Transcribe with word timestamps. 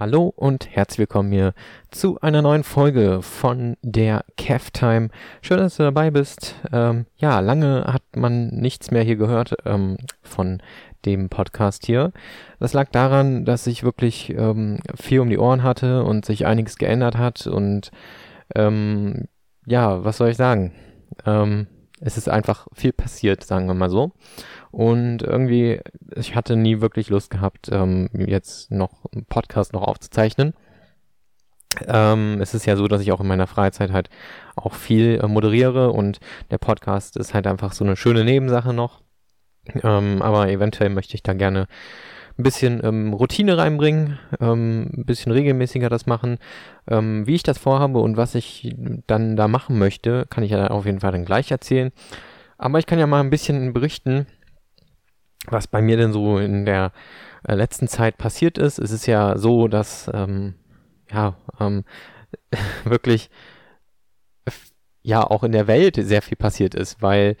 Hallo 0.00 0.32
und 0.34 0.74
herzlich 0.74 1.00
willkommen 1.00 1.30
hier 1.30 1.52
zu 1.90 2.18
einer 2.22 2.40
neuen 2.40 2.64
Folge 2.64 3.20
von 3.20 3.76
der 3.82 4.24
Cav 4.38 4.70
Time. 4.70 5.10
Schön, 5.42 5.58
dass 5.58 5.76
du 5.76 5.82
dabei 5.82 6.10
bist. 6.10 6.54
Ähm, 6.72 7.04
ja, 7.16 7.40
lange 7.40 7.84
hat 7.84 8.04
man 8.16 8.46
nichts 8.46 8.90
mehr 8.90 9.02
hier 9.02 9.16
gehört 9.16 9.56
ähm, 9.66 9.98
von 10.22 10.62
dem 11.04 11.28
Podcast 11.28 11.84
hier. 11.84 12.12
Das 12.60 12.72
lag 12.72 12.88
daran, 12.88 13.44
dass 13.44 13.66
ich 13.66 13.82
wirklich 13.82 14.30
ähm, 14.30 14.78
viel 14.98 15.20
um 15.20 15.28
die 15.28 15.36
Ohren 15.36 15.62
hatte 15.62 16.02
und 16.02 16.24
sich 16.24 16.46
einiges 16.46 16.78
geändert 16.78 17.18
hat 17.18 17.46
und 17.46 17.90
ähm, 18.54 19.28
ja, 19.66 20.02
was 20.02 20.16
soll 20.16 20.30
ich 20.30 20.38
sagen? 20.38 20.72
Ähm, 21.26 21.66
es 22.00 22.16
ist 22.16 22.30
einfach 22.30 22.68
viel 22.72 22.94
passiert, 22.94 23.44
sagen 23.44 23.66
wir 23.66 23.74
mal 23.74 23.90
so. 23.90 24.12
Und 24.70 25.22
irgendwie, 25.22 25.80
ich 26.14 26.34
hatte 26.34 26.56
nie 26.56 26.80
wirklich 26.80 27.08
Lust 27.08 27.30
gehabt, 27.30 27.68
ähm, 27.72 28.08
jetzt 28.14 28.70
noch 28.70 29.06
einen 29.12 29.24
Podcast 29.24 29.72
noch 29.72 29.82
aufzuzeichnen. 29.82 30.54
Ähm, 31.86 32.40
es 32.40 32.54
ist 32.54 32.66
ja 32.66 32.76
so, 32.76 32.88
dass 32.88 33.00
ich 33.00 33.12
auch 33.12 33.20
in 33.20 33.26
meiner 33.26 33.46
Freizeit 33.46 33.92
halt 33.92 34.10
auch 34.56 34.74
viel 34.74 35.20
äh, 35.22 35.28
moderiere 35.28 35.90
und 35.92 36.18
der 36.50 36.58
Podcast 36.58 37.16
ist 37.16 37.32
halt 37.34 37.46
einfach 37.46 37.72
so 37.72 37.84
eine 37.84 37.96
schöne 37.96 38.24
Nebensache 38.24 38.72
noch. 38.72 39.02
Ähm, 39.82 40.20
aber 40.22 40.48
eventuell 40.48 40.88
möchte 40.88 41.14
ich 41.14 41.22
da 41.22 41.32
gerne 41.32 41.66
ein 42.38 42.42
bisschen 42.42 42.80
ähm, 42.82 43.12
Routine 43.12 43.56
reinbringen, 43.56 44.18
ähm, 44.40 44.90
ein 44.96 45.04
bisschen 45.04 45.32
regelmäßiger 45.32 45.88
das 45.88 46.06
machen. 46.06 46.38
Ähm, 46.88 47.26
wie 47.26 47.34
ich 47.34 47.42
das 47.42 47.58
vorhabe 47.58 48.00
und 48.00 48.16
was 48.16 48.34
ich 48.34 48.74
dann 49.06 49.36
da 49.36 49.46
machen 49.46 49.78
möchte, 49.78 50.26
kann 50.30 50.42
ich 50.42 50.50
ja 50.50 50.68
auf 50.68 50.86
jeden 50.86 51.00
Fall 51.00 51.12
dann 51.12 51.24
gleich 51.24 51.50
erzählen. 51.50 51.92
Aber 52.58 52.78
ich 52.78 52.86
kann 52.86 52.98
ja 52.98 53.06
mal 53.06 53.20
ein 53.20 53.30
bisschen 53.30 53.72
berichten, 53.72 54.26
was 55.46 55.66
bei 55.66 55.80
mir 55.82 55.96
denn 55.96 56.12
so 56.12 56.38
in 56.38 56.64
der 56.64 56.92
äh, 57.46 57.54
letzten 57.54 57.88
Zeit 57.88 58.18
passiert 58.18 58.58
ist. 58.58 58.78
Es 58.78 58.90
ist 58.90 59.06
ja 59.06 59.38
so, 59.38 59.68
dass 59.68 60.10
ähm, 60.12 60.54
ja 61.10 61.36
ähm, 61.58 61.84
wirklich 62.84 63.30
ja 65.02 65.22
auch 65.22 65.44
in 65.44 65.52
der 65.52 65.66
Welt 65.66 65.96
sehr 65.96 66.22
viel 66.22 66.36
passiert 66.36 66.74
ist, 66.74 67.00
weil 67.00 67.36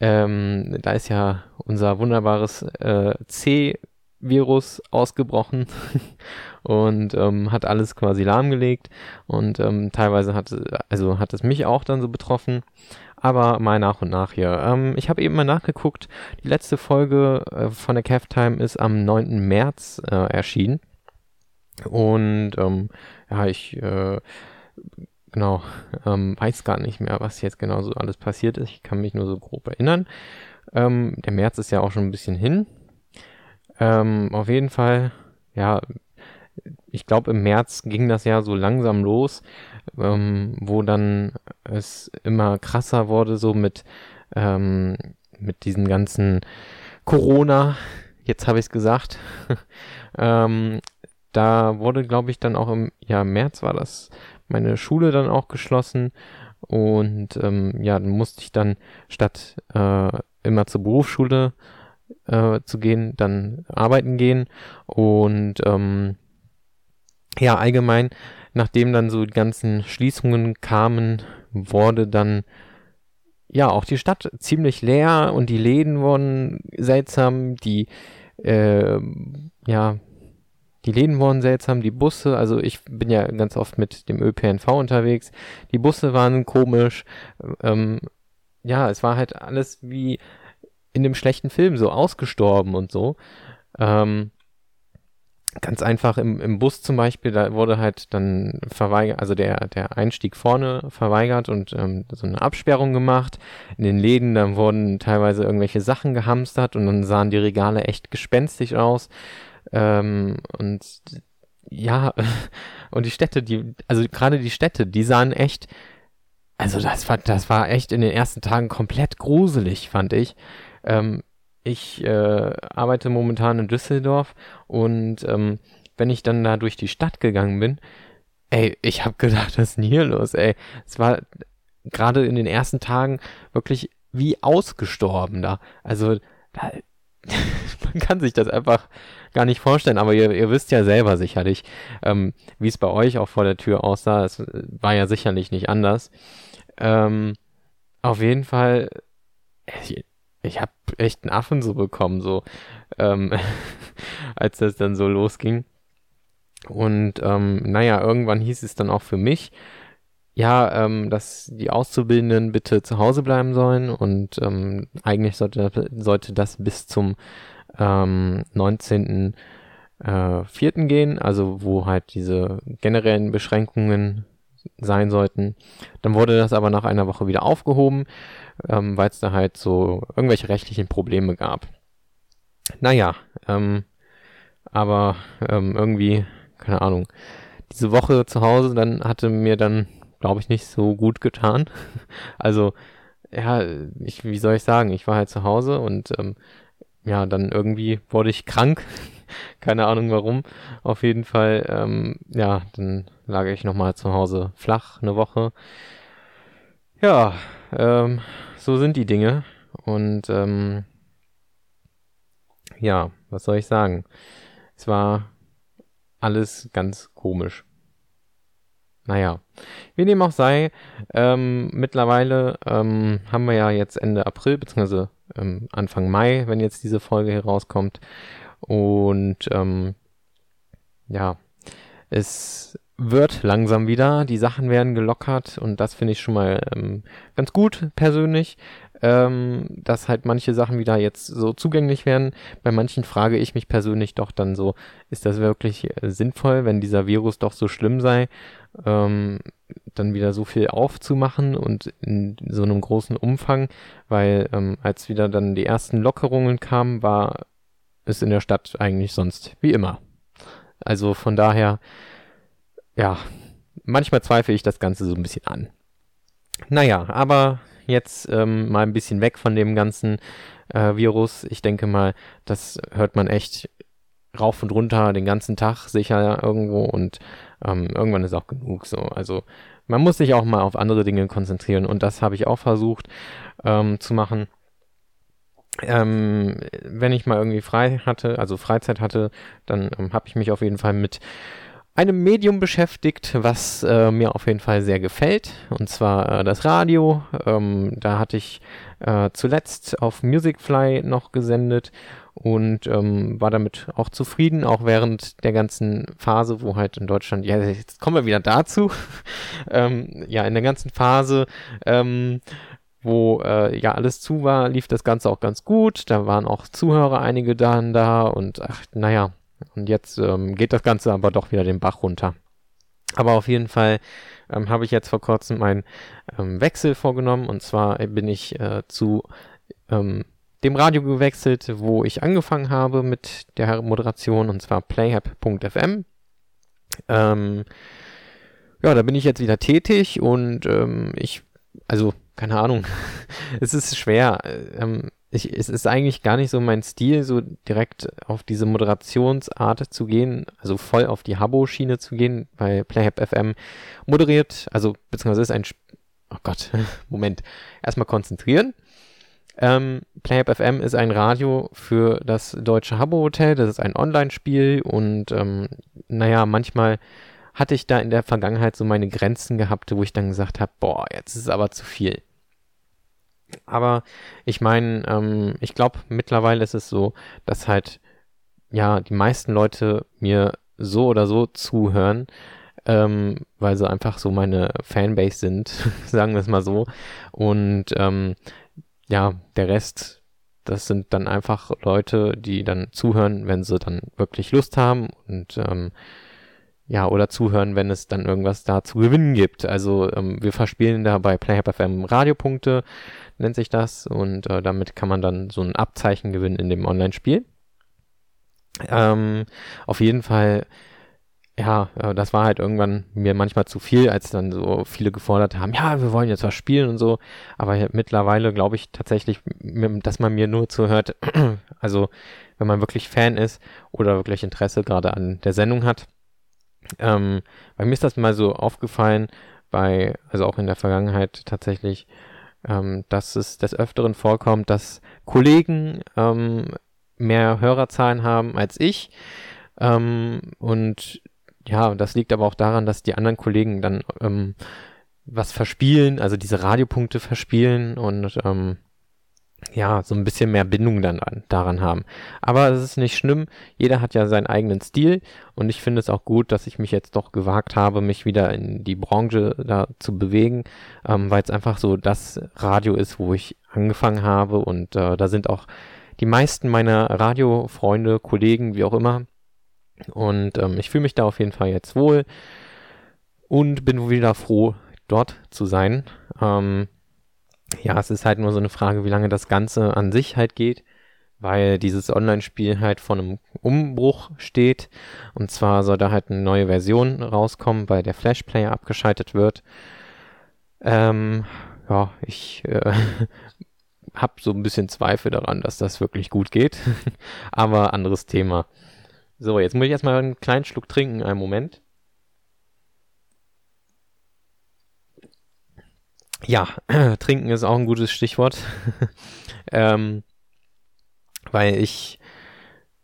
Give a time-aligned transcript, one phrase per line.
[0.00, 5.66] ähm, da ist ja unser wunderbares äh, C-Virus ausgebrochen
[6.62, 8.88] und ähm, hat alles quasi lahmgelegt
[9.26, 10.54] und ähm, teilweise hat
[10.88, 12.62] also hat es mich auch dann so betroffen
[13.24, 14.60] aber mal nach und nach hier.
[14.62, 16.08] Ähm, ich habe eben mal nachgeguckt,
[16.42, 19.48] die letzte Folge äh, von der Cav Time ist am 9.
[19.48, 20.78] März äh, erschienen.
[21.86, 22.90] Und ähm,
[23.30, 24.20] ja, ich äh,
[25.32, 25.62] genau
[26.06, 28.68] ähm, weiß gar nicht mehr, was jetzt genau so alles passiert ist.
[28.68, 30.06] Ich kann mich nur so grob erinnern.
[30.74, 32.66] Ähm, der März ist ja auch schon ein bisschen hin.
[33.80, 35.12] Ähm, auf jeden Fall,
[35.54, 35.80] ja,
[36.90, 39.42] ich glaube im März ging das ja so langsam los,
[39.98, 41.32] ähm, wo dann
[41.64, 43.84] es immer krasser wurde, so mit,
[44.34, 44.96] ähm,
[45.38, 46.40] mit diesen ganzen
[47.04, 47.76] Corona,
[48.24, 49.18] jetzt habe ich es gesagt.
[50.18, 50.80] ähm,
[51.32, 54.10] da wurde, glaube ich, dann auch im ja, März war das
[54.48, 56.12] meine Schule dann auch geschlossen
[56.60, 58.76] und ähm, ja, dann musste ich dann
[59.08, 60.08] statt äh,
[60.42, 61.52] immer zur Berufsschule
[62.26, 64.46] äh, zu gehen, dann arbeiten gehen
[64.86, 66.16] und ähm,
[67.38, 68.10] ja, allgemein
[68.54, 71.22] nachdem dann so die ganzen Schließungen kamen,
[71.52, 72.42] wurde dann
[73.48, 77.86] ja auch die Stadt ziemlich leer und die Läden wurden seltsam, die
[78.42, 78.98] äh,
[79.66, 79.98] ja
[80.84, 84.68] die Läden wurden seltsam, die Busse, also ich bin ja ganz oft mit dem ÖPNV
[84.68, 85.32] unterwegs,
[85.72, 87.04] die Busse waren komisch,
[87.62, 88.00] ähm,
[88.62, 90.18] ja, es war halt alles wie
[90.92, 93.16] in dem schlechten Film so ausgestorben und so.
[93.78, 94.30] Ähm,
[95.60, 99.96] ganz einfach im, im Bus zum Beispiel, da wurde halt dann verweigert, also der, der
[99.96, 103.38] Einstieg vorne verweigert und ähm, so eine Absperrung gemacht.
[103.76, 108.10] In den Läden, dann wurden teilweise irgendwelche Sachen gehamstert und dann sahen die Regale echt
[108.10, 109.08] gespenstisch aus.
[109.72, 111.02] Ähm, und
[111.70, 112.12] ja,
[112.90, 115.66] und die Städte, die, also gerade die Städte, die sahen echt,
[116.58, 120.36] also das war, das war echt in den ersten Tagen komplett gruselig, fand ich.
[120.84, 121.22] Ähm,
[121.64, 124.34] ich äh, arbeite momentan in Düsseldorf
[124.66, 125.58] und ähm,
[125.96, 127.80] wenn ich dann da durch die Stadt gegangen bin,
[128.50, 130.54] ey, ich habe gedacht, was ist hier los, ey?
[130.86, 131.22] Es war
[131.84, 133.18] gerade in den ersten Tagen
[133.52, 135.58] wirklich wie ausgestorben da.
[135.82, 136.18] Also
[136.52, 136.70] da,
[137.84, 138.88] man kann sich das einfach
[139.32, 141.64] gar nicht vorstellen, aber ihr, ihr wisst ja selber sicherlich,
[142.02, 144.24] ähm, wie es bei euch auch vor der Tür aussah.
[144.24, 146.10] Es war ja sicherlich nicht anders.
[146.78, 147.34] Ähm,
[148.02, 148.90] auf jeden Fall,
[150.44, 152.42] ich habe echt einen Affen so bekommen, so
[152.98, 153.32] ähm,
[154.36, 155.64] als das dann so losging.
[156.68, 159.52] Und ähm, naja, irgendwann hieß es dann auch für mich,
[160.34, 166.32] ja, ähm, dass die Auszubildenden bitte zu Hause bleiben sollen und ähm, eigentlich sollte, sollte
[166.32, 167.16] das bis zum
[167.78, 169.34] ähm, 19.
[170.00, 174.24] Äh, vierten gehen, also wo halt diese generellen Beschränkungen
[174.80, 175.56] sein sollten.
[176.02, 178.06] Dann wurde das aber nach einer Woche wieder aufgehoben
[178.68, 181.66] ähm, weil es da halt so irgendwelche rechtlichen Probleme gab.
[182.80, 183.14] Naja,
[183.48, 183.84] ähm,
[184.64, 185.16] aber
[185.48, 186.24] ähm, irgendwie,
[186.58, 187.06] keine Ahnung,
[187.72, 189.88] diese Woche zu Hause dann hatte mir dann,
[190.20, 191.66] glaube ich, nicht so gut getan.
[192.38, 192.72] also,
[193.30, 193.62] ja,
[194.00, 196.36] ich, wie soll ich sagen, ich war halt zu Hause und ähm,
[197.04, 198.82] ja, dann irgendwie wurde ich krank.
[199.60, 200.42] Keine Ahnung warum.
[200.82, 205.52] Auf jeden Fall, ähm, ja, dann lag ich nochmal zu Hause flach eine Woche.
[207.00, 207.34] Ja,
[207.76, 208.20] ähm,
[208.56, 209.44] so sind die Dinge.
[209.84, 210.84] Und ähm,
[212.78, 214.04] ja, was soll ich sagen?
[214.76, 215.30] Es war
[216.20, 217.64] alles ganz komisch.
[219.06, 219.40] Naja,
[219.96, 220.70] wie dem auch sei,
[221.12, 226.84] ähm, mittlerweile ähm, haben wir ja jetzt Ende April, beziehungsweise ähm, Anfang Mai, wenn jetzt
[226.84, 228.00] diese Folge herauskommt.
[228.60, 229.94] Und ähm,
[231.08, 231.36] ja,
[232.10, 237.02] es wird langsam wieder, die Sachen werden gelockert und das finde ich schon mal ähm,
[237.34, 238.56] ganz gut persönlich,
[239.02, 242.32] ähm, dass halt manche Sachen wieder jetzt so zugänglich werden.
[242.62, 244.74] Bei manchen frage ich mich persönlich doch dann so,
[245.10, 248.28] ist das wirklich äh, sinnvoll, wenn dieser Virus doch so schlimm sei,
[248.86, 249.40] ähm,
[249.94, 253.68] dann wieder so viel aufzumachen und in so einem großen Umfang,
[254.08, 257.46] weil ähm, als wieder dann die ersten Lockerungen kamen, war
[258.04, 260.00] es in der Stadt eigentlich sonst wie immer.
[260.80, 261.78] Also von daher
[262.96, 263.18] ja,
[263.84, 265.68] manchmal zweifle ich das Ganze so ein bisschen an.
[266.68, 270.18] Naja, aber jetzt ähm, mal ein bisschen weg von dem ganzen
[270.68, 271.44] äh, Virus.
[271.44, 273.68] Ich denke mal, das hört man echt
[274.38, 277.18] rauf und runter den ganzen Tag sicher irgendwo und
[277.64, 278.98] ähm, irgendwann ist auch genug so.
[278.98, 279.44] Also
[279.86, 283.08] man muss sich auch mal auf andere Dinge konzentrieren und das habe ich auch versucht
[283.64, 284.48] ähm, zu machen.
[285.82, 289.30] Ähm, wenn ich mal irgendwie frei hatte, also Freizeit hatte,
[289.66, 291.18] dann ähm, habe ich mich auf jeden Fall mit
[291.96, 296.64] einem Medium beschäftigt, was äh, mir auf jeden Fall sehr gefällt, und zwar äh, das
[296.64, 297.22] Radio.
[297.46, 298.60] Ähm, da hatte ich
[299.00, 301.92] äh, zuletzt auf Musicfly noch gesendet
[302.34, 307.44] und ähm, war damit auch zufrieden, auch während der ganzen Phase, wo halt in Deutschland,
[307.44, 308.90] ja, jetzt kommen wir wieder dazu,
[309.70, 311.46] ähm, ja, in der ganzen Phase,
[311.86, 312.40] ähm,
[313.02, 316.10] wo äh, ja alles zu war, lief das Ganze auch ganz gut.
[316.10, 319.32] Da waren auch Zuhörer einige dann da und ach, naja,
[319.76, 322.34] und jetzt ähm, geht das Ganze aber doch wieder den Bach runter.
[323.14, 324.00] Aber auf jeden Fall
[324.50, 325.84] ähm, habe ich jetzt vor kurzem einen
[326.38, 327.48] ähm, Wechsel vorgenommen.
[327.48, 329.22] Und zwar bin ich äh, zu
[329.88, 330.24] ähm,
[330.64, 336.04] dem Radio gewechselt, wo ich angefangen habe mit der Moderation, und zwar playhab.fm.
[337.08, 337.64] Ähm,
[338.82, 341.42] ja, da bin ich jetzt wieder tätig und ähm, ich,
[341.86, 342.86] also keine Ahnung,
[343.60, 344.38] es ist schwer.
[344.78, 349.92] Ähm, ich, es ist eigentlich gar nicht so mein Stil, so direkt auf diese Moderationsart
[349.92, 353.54] zu gehen, also voll auf die Habo-Schiene zu gehen, weil Playhab FM
[354.06, 355.76] moderiert, also beziehungsweise ist ein, Sp
[356.30, 356.70] oh Gott,
[357.08, 357.42] Moment,
[357.82, 358.74] erstmal konzentrieren.
[359.58, 365.30] Ähm, Playhab FM ist ein Radio für das deutsche Habbo-Hotel, das ist ein Online-Spiel und
[365.30, 365.68] ähm,
[366.08, 366.98] naja, manchmal
[367.54, 370.72] hatte ich da in der Vergangenheit so meine Grenzen gehabt, wo ich dann gesagt habe,
[370.80, 372.22] boah, jetzt ist es aber zu viel.
[373.66, 374.02] Aber
[374.44, 377.14] ich meine, ähm, ich glaube, mittlerweile ist es so,
[377.46, 378.00] dass halt,
[378.70, 382.26] ja, die meisten Leute mir so oder so zuhören,
[382.86, 385.68] ähm, weil sie einfach so meine Fanbase sind,
[386.06, 386.86] sagen wir es mal so.
[387.30, 388.34] Und ähm,
[389.08, 390.22] ja, der Rest,
[390.64, 395.58] das sind dann einfach Leute, die dann zuhören, wenn sie dann wirklich Lust haben und
[395.58, 395.92] ähm,
[396.86, 399.64] ja, oder zuhören, wenn es dann irgendwas da zu gewinnen gibt.
[399.64, 402.84] Also ähm, wir verspielen da bei PlayHub FM Radiopunkte
[403.38, 404.06] nennt sich das.
[404.06, 407.44] Und äh, damit kann man dann so ein Abzeichen gewinnen in dem Online-Spiel.
[408.88, 409.44] Ähm,
[409.86, 410.66] auf jeden Fall,
[411.58, 415.56] ja, äh, das war halt irgendwann mir manchmal zu viel, als dann so viele gefordert
[415.56, 417.18] haben, ja, wir wollen jetzt was spielen und so.
[417.58, 421.16] Aber mittlerweile glaube ich tatsächlich, dass man mir nur zuhört,
[421.80, 422.08] also
[422.58, 426.06] wenn man wirklich Fan ist oder wirklich Interesse gerade an der Sendung hat.
[426.98, 427.42] Ähm,
[427.76, 429.28] bei mir ist das mal so aufgefallen,
[429.70, 432.06] bei, also auch in der Vergangenheit tatsächlich,
[432.66, 436.66] ähm, dass es des Öfteren vorkommt, dass Kollegen ähm,
[437.16, 439.10] mehr Hörerzahlen haben als ich.
[439.80, 441.22] Ähm, und
[441.66, 444.54] ja, das liegt aber auch daran, dass die anderen Kollegen dann ähm,
[445.26, 448.78] was verspielen, also diese Radiopunkte verspielen und ähm,
[449.72, 452.04] ja, so ein bisschen mehr Bindung dann an, daran haben.
[452.42, 453.46] Aber es ist nicht schlimm.
[453.76, 455.22] Jeder hat ja seinen eigenen Stil
[455.54, 458.52] und ich finde es auch gut, dass ich mich jetzt doch gewagt habe, mich wieder
[458.52, 460.64] in die Branche da zu bewegen,
[461.06, 465.28] ähm, weil es einfach so das Radio ist, wo ich angefangen habe und äh, da
[465.28, 465.66] sind auch
[466.20, 469.22] die meisten meiner Radiofreunde, Kollegen, wie auch immer.
[470.12, 472.24] Und ähm, ich fühle mich da auf jeden Fall jetzt wohl
[473.48, 474.74] und bin wieder froh,
[475.08, 476.04] dort zu sein.
[476.40, 476.88] Ähm,
[477.82, 480.54] ja, es ist halt nur so eine Frage, wie lange das Ganze an sich halt
[480.54, 480.84] geht,
[481.38, 484.88] weil dieses Online-Spiel halt vor einem Umbruch steht.
[485.34, 489.62] Und zwar soll da halt eine neue Version rauskommen, weil der Flash-Player abgeschaltet wird.
[490.80, 491.44] Ähm,
[491.88, 492.92] ja, ich äh,
[494.14, 496.78] habe so ein bisschen Zweifel daran, dass das wirklich gut geht.
[497.52, 498.66] Aber anderes Thema.
[499.38, 501.82] So, jetzt muss ich erstmal einen kleinen Schluck trinken, einen Moment.
[506.46, 506.68] Ja,
[507.18, 508.58] trinken ist auch ein gutes Stichwort.
[509.72, 510.22] ähm,
[511.50, 512.18] weil ich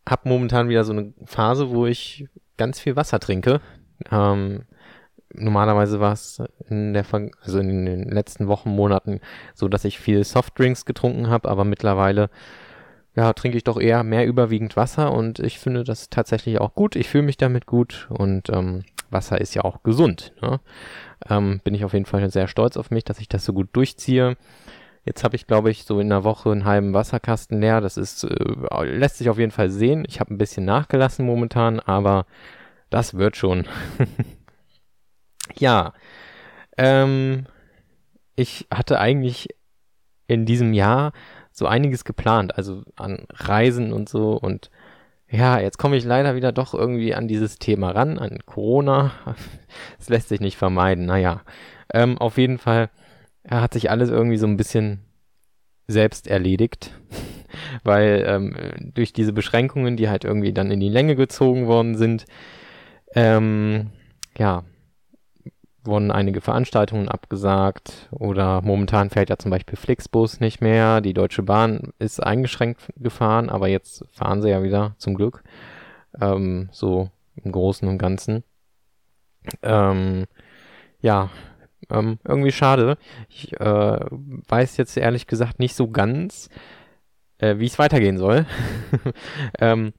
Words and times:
habe 0.08 0.28
momentan 0.28 0.68
wieder 0.68 0.84
so 0.84 0.92
eine 0.92 1.12
Phase, 1.24 1.70
wo 1.70 1.86
ich 1.86 2.28
ganz 2.56 2.80
viel 2.80 2.96
Wasser 2.96 3.20
trinke. 3.20 3.60
Ähm, 4.10 4.64
normalerweise 5.32 6.00
war 6.00 6.12
es 6.12 6.42
in 6.68 6.96
also 6.96 7.58
in 7.58 7.86
den 7.86 8.10
letzten 8.10 8.48
Wochen, 8.48 8.70
Monaten 8.70 9.20
so, 9.54 9.68
dass 9.68 9.84
ich 9.84 9.98
viel 9.98 10.24
Softdrinks 10.24 10.84
getrunken 10.84 11.28
habe, 11.28 11.48
aber 11.48 11.64
mittlerweile 11.64 12.30
ja, 13.16 13.32
trinke 13.32 13.56
ich 13.56 13.64
doch 13.64 13.80
eher 13.80 14.04
mehr 14.04 14.26
überwiegend 14.26 14.76
Wasser 14.76 15.12
und 15.12 15.40
ich 15.40 15.58
finde 15.58 15.84
das 15.84 16.10
tatsächlich 16.10 16.60
auch 16.60 16.74
gut. 16.74 16.96
Ich 16.96 17.08
fühle 17.08 17.24
mich 17.24 17.36
damit 17.36 17.66
gut 17.66 18.08
und 18.10 18.48
ähm, 18.50 18.84
Wasser 19.10 19.40
ist 19.40 19.54
ja 19.54 19.64
auch 19.64 19.82
gesund. 19.82 20.32
Ne? 20.40 20.60
Ähm, 21.28 21.60
bin 21.64 21.74
ich 21.74 21.84
auf 21.84 21.92
jeden 21.92 22.06
Fall 22.06 22.30
sehr 22.30 22.48
stolz 22.48 22.76
auf 22.76 22.90
mich, 22.90 23.04
dass 23.04 23.18
ich 23.18 23.28
das 23.28 23.44
so 23.44 23.52
gut 23.52 23.68
durchziehe. 23.72 24.36
Jetzt 25.04 25.24
habe 25.24 25.34
ich, 25.34 25.46
glaube 25.46 25.70
ich, 25.70 25.84
so 25.84 25.98
in 25.98 26.12
einer 26.12 26.24
Woche 26.24 26.52
einen 26.52 26.64
halben 26.64 26.92
Wasserkasten 26.92 27.60
leer. 27.60 27.80
Das 27.80 27.96
ist, 27.96 28.24
äh, 28.24 28.84
lässt 28.84 29.18
sich 29.18 29.28
auf 29.28 29.38
jeden 29.38 29.50
Fall 29.50 29.70
sehen. 29.70 30.04
Ich 30.06 30.20
habe 30.20 30.32
ein 30.32 30.38
bisschen 30.38 30.64
nachgelassen 30.64 31.26
momentan, 31.26 31.80
aber 31.80 32.26
das 32.90 33.14
wird 33.14 33.36
schon. 33.36 33.66
ja. 35.58 35.94
Ähm, 36.76 37.46
ich 38.36 38.66
hatte 38.72 39.00
eigentlich 39.00 39.48
in 40.26 40.46
diesem 40.46 40.74
Jahr 40.74 41.12
so 41.60 41.66
einiges 41.66 42.04
geplant, 42.04 42.56
also 42.56 42.82
an 42.96 43.26
Reisen 43.30 43.92
und 43.92 44.08
so 44.08 44.32
und 44.32 44.70
ja, 45.28 45.60
jetzt 45.60 45.78
komme 45.78 45.96
ich 45.96 46.04
leider 46.04 46.34
wieder 46.34 46.50
doch 46.50 46.74
irgendwie 46.74 47.14
an 47.14 47.28
dieses 47.28 47.60
Thema 47.60 47.92
ran, 47.92 48.18
an 48.18 48.40
Corona. 48.46 49.12
Es 50.00 50.08
lässt 50.08 50.28
sich 50.28 50.40
nicht 50.40 50.56
vermeiden. 50.56 51.06
Naja, 51.06 51.42
ähm, 51.94 52.18
auf 52.18 52.36
jeden 52.36 52.58
Fall 52.58 52.90
hat 53.48 53.72
sich 53.72 53.90
alles 53.90 54.10
irgendwie 54.10 54.38
so 54.38 54.48
ein 54.48 54.56
bisschen 54.56 55.04
selbst 55.86 56.26
erledigt, 56.26 56.98
weil 57.84 58.24
ähm, 58.26 58.92
durch 58.94 59.12
diese 59.12 59.32
Beschränkungen, 59.32 59.96
die 59.96 60.08
halt 60.08 60.24
irgendwie 60.24 60.52
dann 60.52 60.72
in 60.72 60.80
die 60.80 60.88
Länge 60.88 61.14
gezogen 61.14 61.68
worden 61.68 61.96
sind, 61.96 62.24
ähm, 63.14 63.90
ja, 64.36 64.64
wurden 65.84 66.10
einige 66.10 66.40
Veranstaltungen 66.40 67.08
abgesagt 67.08 68.08
oder 68.10 68.60
momentan 68.62 69.10
fährt 69.10 69.30
ja 69.30 69.38
zum 69.38 69.50
Beispiel 69.50 69.76
Flixbus 69.76 70.40
nicht 70.40 70.60
mehr. 70.60 71.00
Die 71.00 71.14
Deutsche 71.14 71.42
Bahn 71.42 71.92
ist 71.98 72.22
eingeschränkt 72.22 72.92
gefahren, 72.96 73.48
aber 73.48 73.68
jetzt 73.68 74.04
fahren 74.10 74.42
sie 74.42 74.50
ja 74.50 74.62
wieder 74.62 74.94
zum 74.98 75.14
Glück. 75.14 75.42
Ähm, 76.20 76.68
so 76.72 77.10
im 77.36 77.52
Großen 77.52 77.88
und 77.88 77.98
Ganzen. 77.98 78.44
Ähm, 79.62 80.26
ja, 81.00 81.30
ähm, 81.90 82.18
irgendwie 82.24 82.52
schade. 82.52 82.98
Ich 83.28 83.58
äh, 83.58 84.00
weiß 84.10 84.76
jetzt 84.76 84.96
ehrlich 84.96 85.26
gesagt 85.26 85.58
nicht 85.58 85.74
so 85.74 85.88
ganz, 85.88 86.48
äh, 87.38 87.58
wie 87.58 87.66
es 87.66 87.78
weitergehen 87.78 88.18
soll. 88.18 88.46
ähm, 89.58 89.92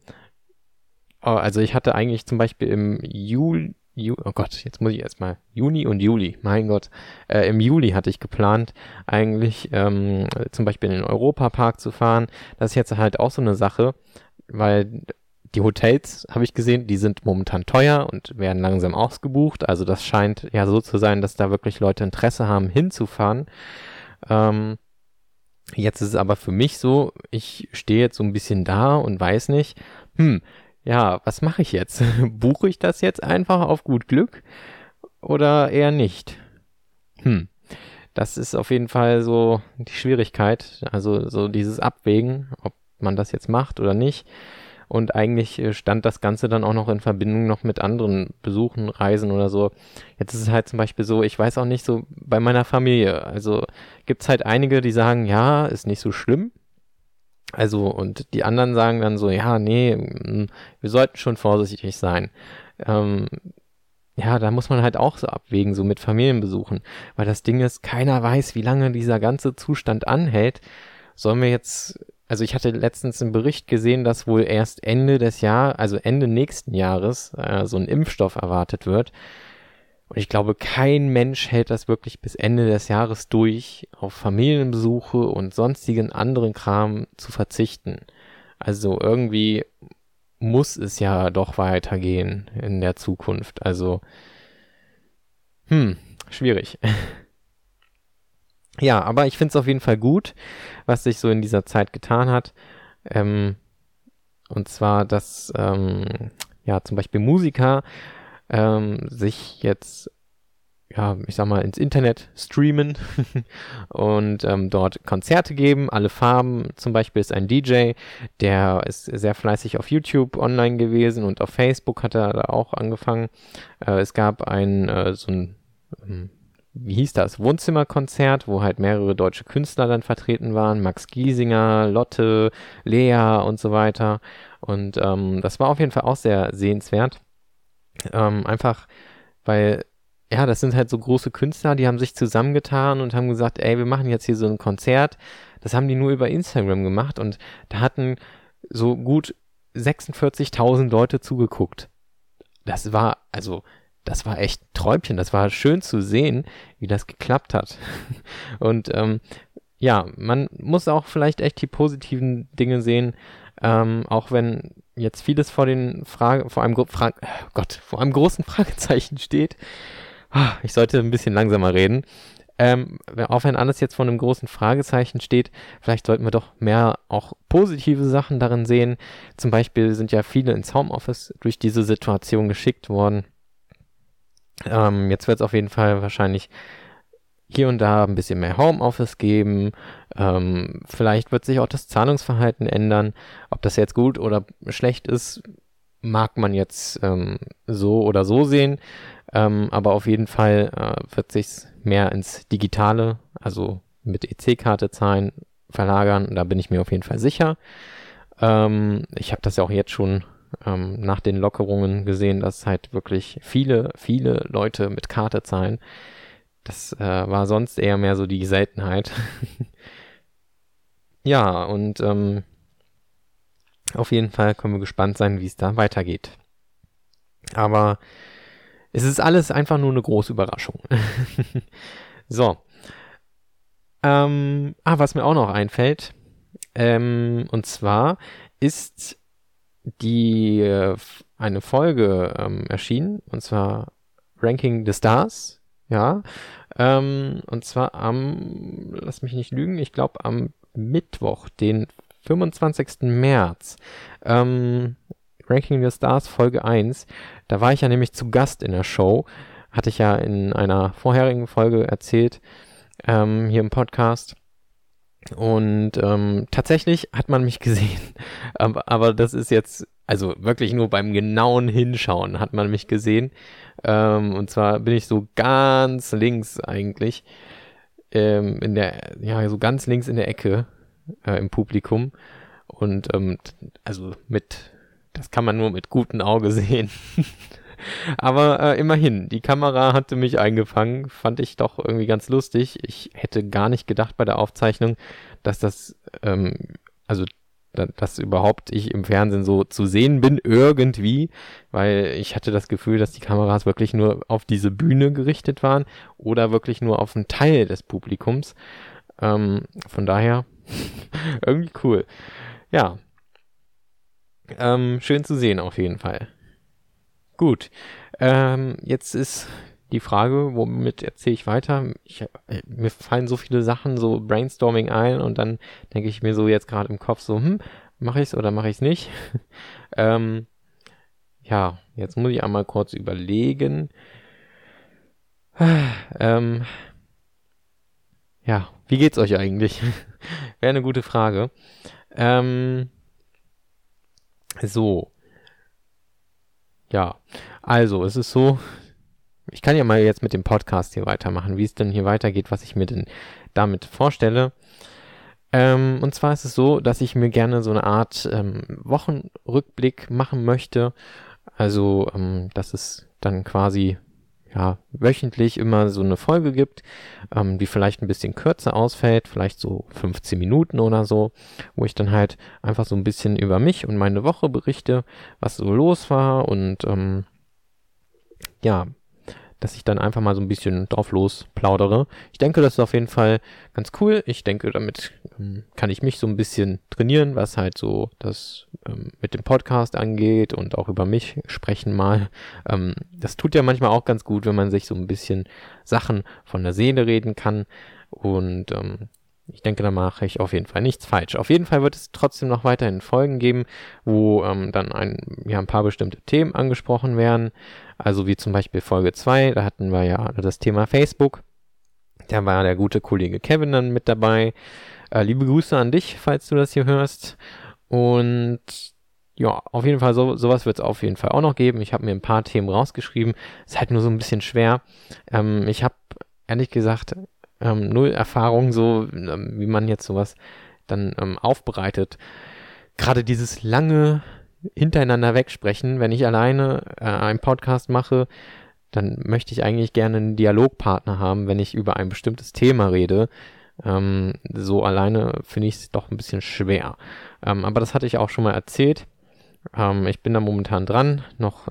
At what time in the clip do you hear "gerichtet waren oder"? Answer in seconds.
305.14-306.52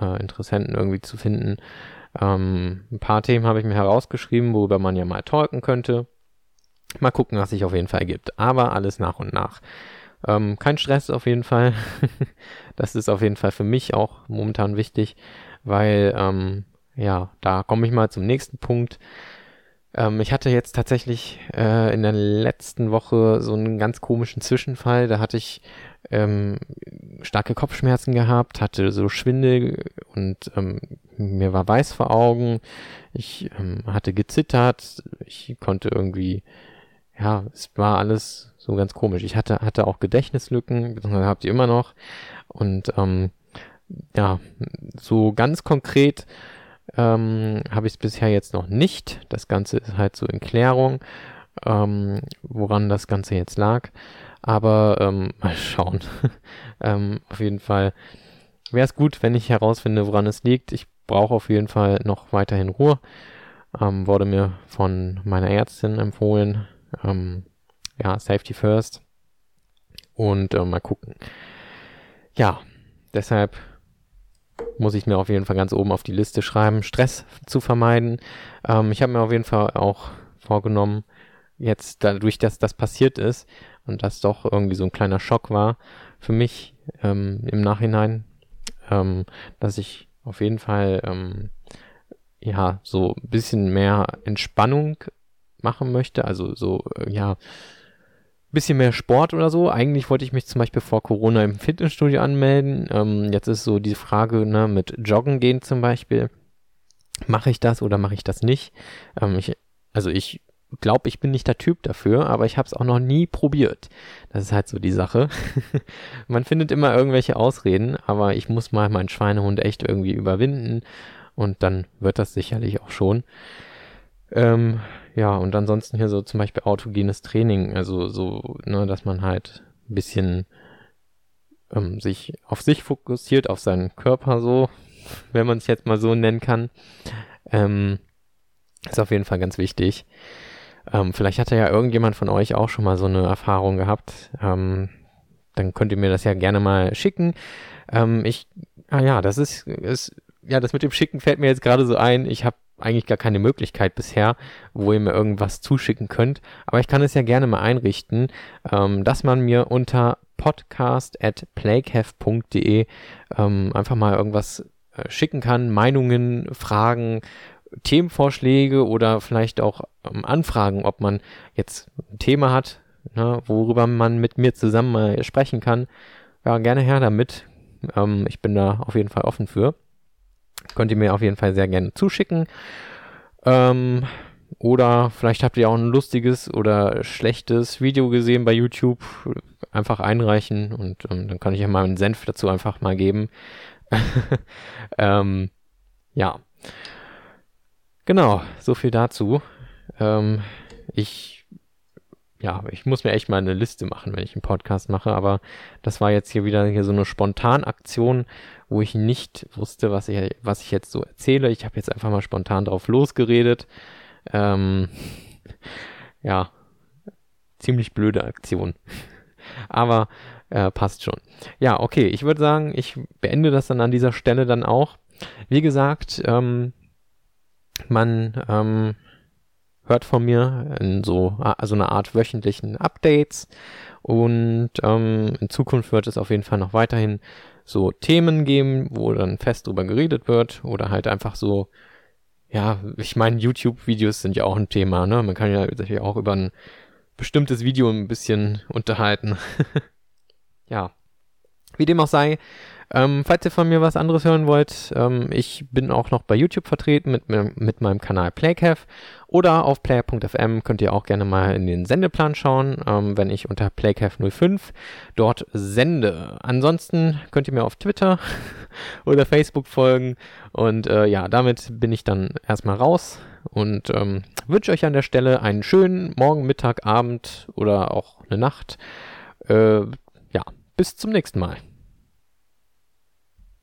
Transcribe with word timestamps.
äh, 0.00 0.20
Interessenten 0.20 0.74
irgendwie 0.74 1.00
zu 1.00 1.16
finden, 1.16 1.56
ähm, 2.18 2.84
ein 2.90 2.98
paar 2.98 3.22
Themen 3.22 3.46
habe 3.46 3.60
ich 3.60 3.64
mir 3.64 3.74
herausgeschrieben, 3.74 4.52
worüber 4.54 4.78
man 4.78 4.96
ja 4.96 5.04
mal 5.04 5.22
talken 5.22 5.60
könnte. 5.60 6.06
Mal 6.98 7.12
gucken, 7.12 7.38
was 7.38 7.50
sich 7.50 7.64
auf 7.64 7.74
jeden 7.74 7.88
Fall 7.88 8.00
ergibt. 8.00 8.38
Aber 8.38 8.72
alles 8.72 8.98
nach 8.98 9.20
und 9.20 9.32
nach. 9.32 9.60
Ähm, 10.26 10.58
kein 10.58 10.76
Stress 10.76 11.08
auf 11.08 11.26
jeden 11.26 11.44
Fall. 11.44 11.72
das 12.76 12.96
ist 12.96 13.08
auf 13.08 13.22
jeden 13.22 13.36
Fall 13.36 13.52
für 13.52 13.64
mich 13.64 13.94
auch 13.94 14.28
momentan 14.28 14.76
wichtig, 14.76 15.16
weil, 15.62 16.14
ähm, 16.16 16.64
ja, 16.96 17.30
da 17.40 17.62
komme 17.62 17.86
ich 17.86 17.92
mal 17.92 18.10
zum 18.10 18.26
nächsten 18.26 18.58
Punkt. 18.58 18.98
Ähm, 19.94 20.20
ich 20.20 20.32
hatte 20.32 20.50
jetzt 20.50 20.74
tatsächlich 20.74 21.38
äh, 21.54 21.92
in 21.92 22.02
der 22.02 22.12
letzten 22.12 22.90
Woche 22.90 23.40
so 23.40 23.54
einen 23.54 23.78
ganz 23.78 24.00
komischen 24.00 24.42
Zwischenfall. 24.42 25.08
Da 25.08 25.18
hatte 25.18 25.36
ich 25.36 25.62
ähm, 26.10 26.58
starke 27.22 27.54
Kopfschmerzen 27.54 28.14
gehabt, 28.14 28.60
hatte 28.60 28.92
so 28.92 29.08
Schwindel 29.08 29.84
und 30.14 30.50
ähm, 30.56 30.80
mir 31.16 31.52
war 31.52 31.66
weiß 31.66 31.92
vor 31.92 32.10
Augen. 32.10 32.60
Ich 33.12 33.50
ähm, 33.58 33.82
hatte 33.86 34.12
gezittert. 34.12 35.02
Ich 35.26 35.56
konnte 35.60 35.88
irgendwie, 35.88 36.42
ja, 37.18 37.44
es 37.52 37.70
war 37.74 37.98
alles 37.98 38.52
so 38.58 38.74
ganz 38.76 38.94
komisch. 38.94 39.24
Ich 39.24 39.36
hatte, 39.36 39.58
hatte 39.60 39.86
auch 39.86 40.00
Gedächtnislücken, 40.00 40.94
beziehungsweise 40.94 41.26
habt 41.26 41.44
ihr 41.44 41.50
immer 41.50 41.66
noch. 41.66 41.94
Und 42.48 42.92
ähm, 42.96 43.30
ja, 44.16 44.38
so 44.98 45.32
ganz 45.32 45.64
konkret 45.64 46.26
ähm, 46.96 47.62
habe 47.70 47.86
ich 47.86 47.94
es 47.94 47.98
bisher 47.98 48.28
jetzt 48.28 48.52
noch 48.54 48.66
nicht. 48.68 49.20
Das 49.28 49.48
Ganze 49.48 49.78
ist 49.78 49.96
halt 49.96 50.16
so 50.16 50.26
in 50.26 50.40
Klärung, 50.40 51.00
ähm, 51.64 52.20
woran 52.42 52.88
das 52.88 53.06
Ganze 53.06 53.34
jetzt 53.34 53.58
lag. 53.58 53.90
Aber 54.42 54.96
ähm, 55.00 55.30
mal 55.40 55.54
schauen. 55.54 56.00
ähm, 56.80 57.20
auf 57.28 57.40
jeden 57.40 57.60
Fall 57.60 57.92
wäre 58.70 58.84
es 58.84 58.94
gut, 58.94 59.22
wenn 59.22 59.34
ich 59.34 59.48
herausfinde, 59.48 60.06
woran 60.06 60.26
es 60.26 60.42
liegt. 60.42 60.72
Ich 60.72 60.86
brauche 61.06 61.34
auf 61.34 61.48
jeden 61.48 61.68
Fall 61.68 62.00
noch 62.04 62.32
weiterhin 62.32 62.68
Ruhe. 62.68 62.98
Ähm, 63.80 64.06
wurde 64.06 64.24
mir 64.24 64.52
von 64.66 65.20
meiner 65.24 65.50
Ärztin 65.50 65.98
empfohlen. 65.98 66.66
Ähm, 67.04 67.44
ja, 68.02 68.18
Safety 68.18 68.54
First. 68.54 69.02
Und 70.14 70.54
äh, 70.54 70.64
mal 70.64 70.80
gucken. 70.80 71.14
ja, 72.34 72.60
deshalb 73.14 73.56
muss 74.80 74.94
ich 74.94 75.06
mir 75.06 75.18
auf 75.18 75.28
jeden 75.28 75.44
Fall 75.44 75.56
ganz 75.56 75.72
oben 75.74 75.92
auf 75.92 76.02
die 76.02 76.12
Liste 76.12 76.40
schreiben, 76.40 76.82
Stress 76.82 77.26
zu 77.46 77.60
vermeiden. 77.60 78.18
Ähm, 78.66 78.90
ich 78.90 79.02
habe 79.02 79.12
mir 79.12 79.20
auf 79.20 79.30
jeden 79.30 79.44
Fall 79.44 79.70
auch 79.74 80.10
vorgenommen, 80.38 81.04
jetzt 81.58 82.02
dadurch, 82.02 82.38
dass 82.38 82.58
das 82.58 82.72
passiert 82.72 83.18
ist 83.18 83.46
und 83.86 84.02
das 84.02 84.20
doch 84.20 84.50
irgendwie 84.50 84.74
so 84.74 84.84
ein 84.84 84.92
kleiner 84.92 85.20
Schock 85.20 85.50
war 85.50 85.76
für 86.18 86.32
mich 86.32 86.74
ähm, 87.02 87.42
im 87.46 87.60
Nachhinein, 87.60 88.24
ähm, 88.90 89.26
dass 89.60 89.76
ich 89.76 90.08
auf 90.24 90.40
jeden 90.40 90.58
Fall 90.58 91.02
ähm, 91.04 91.50
ja 92.40 92.80
so 92.82 93.14
ein 93.14 93.28
bisschen 93.28 93.74
mehr 93.74 94.06
Entspannung 94.24 94.96
machen 95.60 95.92
möchte, 95.92 96.24
also 96.24 96.54
so 96.54 96.84
äh, 96.96 97.10
ja 97.10 97.36
bisschen 98.52 98.78
mehr 98.78 98.92
Sport 98.92 99.34
oder 99.34 99.50
so. 99.50 99.70
Eigentlich 99.70 100.10
wollte 100.10 100.24
ich 100.24 100.32
mich 100.32 100.46
zum 100.46 100.58
Beispiel 100.58 100.82
vor 100.82 101.02
Corona 101.02 101.44
im 101.44 101.58
Fitnessstudio 101.58 102.20
anmelden. 102.20 102.88
Ähm, 102.90 103.32
jetzt 103.32 103.48
ist 103.48 103.64
so 103.64 103.78
die 103.78 103.94
Frage 103.94 104.46
ne, 104.46 104.68
mit 104.68 104.94
Joggen 104.98 105.40
gehen 105.40 105.62
zum 105.62 105.80
Beispiel. 105.80 106.30
Mache 107.26 107.50
ich 107.50 107.60
das 107.60 107.82
oder 107.82 107.98
mache 107.98 108.14
ich 108.14 108.24
das 108.24 108.42
nicht? 108.42 108.72
Ähm, 109.20 109.38
ich, 109.38 109.56
also 109.92 110.10
ich 110.10 110.40
glaube, 110.80 111.08
ich 111.08 111.20
bin 111.20 111.30
nicht 111.30 111.46
der 111.46 111.58
Typ 111.58 111.82
dafür, 111.82 112.28
aber 112.28 112.46
ich 112.46 112.56
habe 112.56 112.66
es 112.66 112.74
auch 112.74 112.84
noch 112.84 112.98
nie 112.98 113.26
probiert. 113.26 113.88
Das 114.30 114.42
ist 114.42 114.52
halt 114.52 114.68
so 114.68 114.78
die 114.78 114.92
Sache. 114.92 115.28
Man 116.28 116.44
findet 116.44 116.70
immer 116.70 116.94
irgendwelche 116.94 117.36
Ausreden, 117.36 117.96
aber 118.06 118.34
ich 118.34 118.48
muss 118.48 118.72
mal 118.72 118.88
meinen 118.88 119.08
Schweinehund 119.08 119.60
echt 119.60 119.82
irgendwie 119.82 120.12
überwinden 120.12 120.82
und 121.34 121.62
dann 121.62 121.86
wird 121.98 122.18
das 122.18 122.34
sicherlich 122.34 122.80
auch 122.80 122.90
schon. 122.90 123.24
Ähm, 124.32 124.80
ja, 125.20 125.36
und 125.36 125.54
ansonsten 125.54 125.98
hier 125.98 126.08
so 126.08 126.22
zum 126.22 126.38
Beispiel 126.38 126.62
autogenes 126.62 127.20
Training, 127.20 127.76
also 127.76 128.08
so, 128.08 128.56
ne, 128.64 128.86
dass 128.86 129.04
man 129.04 129.20
halt 129.20 129.62
ein 129.90 129.94
bisschen 129.94 130.46
ähm, 131.70 132.00
sich 132.00 132.32
auf 132.46 132.62
sich 132.62 132.82
fokussiert, 132.82 133.50
auf 133.50 133.60
seinen 133.60 133.94
Körper 133.96 134.40
so, 134.40 134.70
wenn 135.32 135.46
man 135.46 135.58
es 135.58 135.66
jetzt 135.66 135.84
mal 135.84 135.98
so 135.98 136.14
nennen 136.14 136.40
kann. 136.40 136.70
Ähm, 137.50 137.98
ist 138.88 138.98
auf 138.98 139.10
jeden 139.10 139.26
Fall 139.26 139.38
ganz 139.38 139.58
wichtig. 139.58 140.06
Ähm, 140.90 141.12
vielleicht 141.12 141.38
hatte 141.38 141.54
ja 141.54 141.68
irgendjemand 141.68 142.16
von 142.16 142.30
euch 142.30 142.54
auch 142.54 142.70
schon 142.70 142.86
mal 142.86 142.96
so 142.96 143.04
eine 143.04 143.22
Erfahrung 143.22 143.76
gehabt. 143.76 144.30
Ähm, 144.40 144.88
dann 145.54 145.74
könnt 145.74 145.92
ihr 145.92 145.98
mir 145.98 146.08
das 146.08 146.24
ja 146.24 146.32
gerne 146.32 146.60
mal 146.60 146.94
schicken. 146.94 147.34
Ähm, 147.92 148.24
ich, 148.24 148.46
ah 148.88 149.02
ja, 149.02 149.20
das 149.20 149.36
ist, 149.36 149.66
ist, 149.66 150.16
ja, 150.40 150.60
das 150.60 150.72
mit 150.72 150.82
dem 150.82 150.92
Schicken 150.92 151.20
fällt 151.20 151.40
mir 151.40 151.48
jetzt 151.48 151.60
gerade 151.60 151.84
so 151.84 151.96
ein. 151.96 152.24
Ich 152.24 152.46
habe 152.46 152.56
eigentlich 152.80 153.06
gar 153.06 153.18
keine 153.18 153.38
Möglichkeit 153.38 153.94
bisher, 153.94 154.36
wo 154.72 154.92
ihr 154.92 155.00
mir 155.00 155.12
irgendwas 155.12 155.60
zuschicken 155.60 156.08
könnt. 156.08 156.40
Aber 156.66 156.80
ich 156.80 156.86
kann 156.86 157.02
es 157.02 157.14
ja 157.14 157.22
gerne 157.22 157.46
mal 157.46 157.60
einrichten, 157.60 158.28
ähm, 158.70 159.04
dass 159.04 159.24
man 159.24 159.40
mir 159.40 159.70
unter 159.70 160.18
podcast 160.36 161.18
ähm, 163.36 163.70
einfach 163.74 163.96
mal 163.96 164.16
irgendwas 164.16 164.64
äh, 164.94 165.10
schicken 165.10 165.40
kann, 165.40 165.70
Meinungen, 165.70 166.48
Fragen, 166.54 167.20
Themenvorschläge 167.82 168.86
oder 168.86 169.20
vielleicht 169.20 169.60
auch 169.60 169.82
ähm, 170.04 170.24
Anfragen, 170.24 170.84
ob 170.84 171.00
man 171.00 171.20
jetzt 171.54 171.88
ein 172.10 172.18
Thema 172.18 172.52
hat, 172.52 172.80
ne, 173.14 173.42
worüber 173.46 173.86
man 173.86 174.18
mit 174.18 174.38
mir 174.38 174.54
zusammen 174.54 174.92
mal 174.92 175.22
sprechen 175.22 175.60
kann. 175.60 175.86
Ja, 176.44 176.58
gerne 176.58 176.80
her 176.80 177.00
damit. 177.00 177.46
Ähm, 177.94 178.24
ich 178.28 178.40
bin 178.40 178.54
da 178.54 178.80
auf 178.80 178.94
jeden 178.94 179.08
Fall 179.08 179.24
offen 179.24 179.46
für. 179.46 179.74
Könnt 180.74 180.90
ihr 180.90 180.96
mir 180.96 181.14
auf 181.14 181.22
jeden 181.22 181.36
Fall 181.36 181.54
sehr 181.54 181.68
gerne 181.68 181.94
zuschicken. 181.94 182.46
Ähm, 183.44 184.04
oder 184.58 185.10
vielleicht 185.10 185.42
habt 185.42 185.56
ihr 185.56 185.68
auch 185.68 185.74
ein 185.74 185.86
lustiges 185.86 186.52
oder 186.52 187.02
schlechtes 187.04 187.80
Video 187.80 188.08
gesehen 188.08 188.44
bei 188.44 188.52
YouTube. 188.52 189.02
Einfach 189.70 190.00
einreichen 190.00 190.72
und 190.72 191.04
ähm, 191.10 191.28
dann 191.28 191.38
kann 191.38 191.54
ich 191.54 191.60
ja 191.60 191.68
mal 191.68 191.84
einen 191.84 191.96
Senf 191.96 192.24
dazu 192.24 192.48
einfach 192.48 192.80
mal 192.80 192.96
geben. 192.96 193.28
ähm, 194.98 195.50
ja. 196.14 196.40
Genau, 198.04 198.42
so 198.58 198.74
viel 198.74 198.90
dazu. 198.90 199.40
Ähm, 199.98 200.42
ich, 200.92 201.39
ja, 202.40 202.62
ich 202.70 202.86
muss 202.86 203.04
mir 203.04 203.12
echt 203.12 203.28
mal 203.28 203.36
eine 203.36 203.52
Liste 203.52 203.86
machen, 203.86 204.16
wenn 204.16 204.24
ich 204.24 204.34
einen 204.34 204.42
Podcast 204.42 204.88
mache, 204.88 205.12
aber 205.12 205.40
das 205.82 206.00
war 206.00 206.10
jetzt 206.10 206.30
hier 206.30 206.44
wieder 206.44 206.66
hier 206.66 206.84
so 206.84 206.92
eine 206.92 207.04
Spontanaktion, 207.04 208.24
wo 208.68 208.80
ich 208.80 208.94
nicht 208.94 209.46
wusste, 209.54 209.90
was 209.90 210.08
ich, 210.08 210.36
was 210.42 210.62
ich 210.62 210.70
jetzt 210.70 210.90
so 210.90 211.02
erzähle. 211.02 211.50
Ich 211.50 211.64
habe 211.64 211.76
jetzt 211.76 211.92
einfach 211.92 212.10
mal 212.10 212.22
spontan 212.22 212.64
drauf 212.64 212.88
losgeredet. 212.88 213.66
Ähm, 214.32 214.88
ja, 216.22 216.50
ziemlich 217.58 217.92
blöde 217.92 218.24
Aktion. 218.24 218.74
aber 219.68 220.08
äh, 220.48 220.70
passt 220.70 221.04
schon. 221.04 221.20
Ja, 221.58 221.78
okay, 221.78 222.06
ich 222.06 222.22
würde 222.22 222.40
sagen, 222.40 222.72
ich 222.74 222.98
beende 223.20 223.50
das 223.50 223.66
dann 223.66 223.80
an 223.80 223.90
dieser 223.90 224.12
Stelle 224.12 224.46
dann 224.46 224.64
auch. 224.64 224.96
Wie 225.48 225.60
gesagt, 225.60 226.22
ähm, 226.24 226.72
man 227.88 228.42
ähm, 228.48 228.94
hört 229.90 230.04
von 230.04 230.24
mir 230.24 230.76
in 230.80 231.04
so 231.04 231.36
also 231.38 231.74
eine 231.74 231.92
Art 231.92 232.14
wöchentlichen 232.14 232.76
Updates 232.76 233.48
und 234.02 234.70
ähm, 234.82 235.34
in 235.40 235.50
Zukunft 235.50 235.92
wird 235.92 236.06
es 236.06 236.16
auf 236.16 236.30
jeden 236.30 236.42
Fall 236.44 236.58
noch 236.58 236.72
weiterhin 236.72 237.20
so 237.64 237.92
Themen 237.92 238.44
geben, 238.44 238.88
wo 238.90 239.12
dann 239.12 239.38
fest 239.38 239.66
drüber 239.66 239.84
geredet 239.84 240.28
wird 240.28 240.64
oder 240.64 240.90
halt 240.90 241.06
einfach 241.06 241.34
so 241.34 241.68
ja, 242.52 242.80
ich 242.96 243.16
meine, 243.16 243.38
YouTube-Videos 243.38 244.22
sind 244.22 244.36
ja 244.36 244.44
auch 244.44 244.56
ein 244.56 244.68
Thema, 244.68 245.06
ne? 245.06 245.22
Man 245.22 245.34
kann 245.34 245.52
ja 245.52 245.66
sich 245.76 246.00
auch 246.00 246.16
über 246.16 246.32
ein 246.34 246.50
bestimmtes 247.16 247.62
Video 247.62 247.88
ein 247.90 248.08
bisschen 248.08 248.62
unterhalten. 248.68 249.36
ja. 250.68 250.92
Wie 251.80 251.86
dem 251.86 251.98
auch 251.98 252.08
sei, 252.08 252.36
ähm, 252.92 253.22
falls 253.24 253.44
ihr 253.46 253.50
von 253.50 253.70
mir 253.70 253.80
was 253.80 253.96
anderes 253.96 254.26
hören 254.26 254.46
wollt, 254.46 254.92
ähm, 254.94 255.30
ich 255.32 255.64
bin 255.70 255.90
auch 255.90 256.10
noch 256.10 256.22
bei 256.22 256.34
YouTube 256.34 256.68
vertreten 256.68 257.12
mit, 257.12 257.28
mit 257.28 257.80
meinem 257.80 258.00
Kanal 258.00 258.32
Playcaf 258.32 258.86
oder 259.28 259.64
auf 259.64 259.82
player.fm 259.82 260.62
könnt 260.62 260.82
ihr 260.82 260.92
auch 260.92 261.04
gerne 261.04 261.24
mal 261.24 261.54
in 261.54 261.66
den 261.66 261.86
Sendeplan 261.86 262.34
schauen, 262.34 262.82
ähm, 262.86 263.16
wenn 263.16 263.30
ich 263.30 263.48
unter 263.48 263.68
Playcaf05 263.68 264.60
dort 265.14 265.46
sende. 265.54 266.36
Ansonsten 266.42 267.18
könnt 267.30 267.48
ihr 267.48 267.54
mir 267.54 267.64
auf 267.64 267.76
Twitter 267.76 268.18
oder 269.06 269.24
Facebook 269.24 269.66
folgen 269.66 270.16
und 270.52 270.86
äh, 270.86 271.06
ja, 271.06 271.28
damit 271.28 271.68
bin 271.70 271.92
ich 271.92 272.04
dann 272.04 272.28
erstmal 272.46 272.76
raus 272.76 273.20
und 273.44 273.88
ähm, 273.94 274.24
wünsche 274.48 274.72
euch 274.72 274.84
an 274.84 274.92
der 274.92 275.02
Stelle 275.02 275.40
einen 275.40 275.62
schönen 275.62 276.12
Morgen, 276.18 276.42
Mittag, 276.42 276.84
Abend 276.84 277.46
oder 277.54 277.94
auch 277.94 278.20
eine 278.28 278.38
Nacht. 278.38 278.76
Äh, 279.48 279.82
ja, 280.32 280.42
bis 280.76 280.96
zum 280.96 281.12
nächsten 281.12 281.38
Mal. 281.38 281.56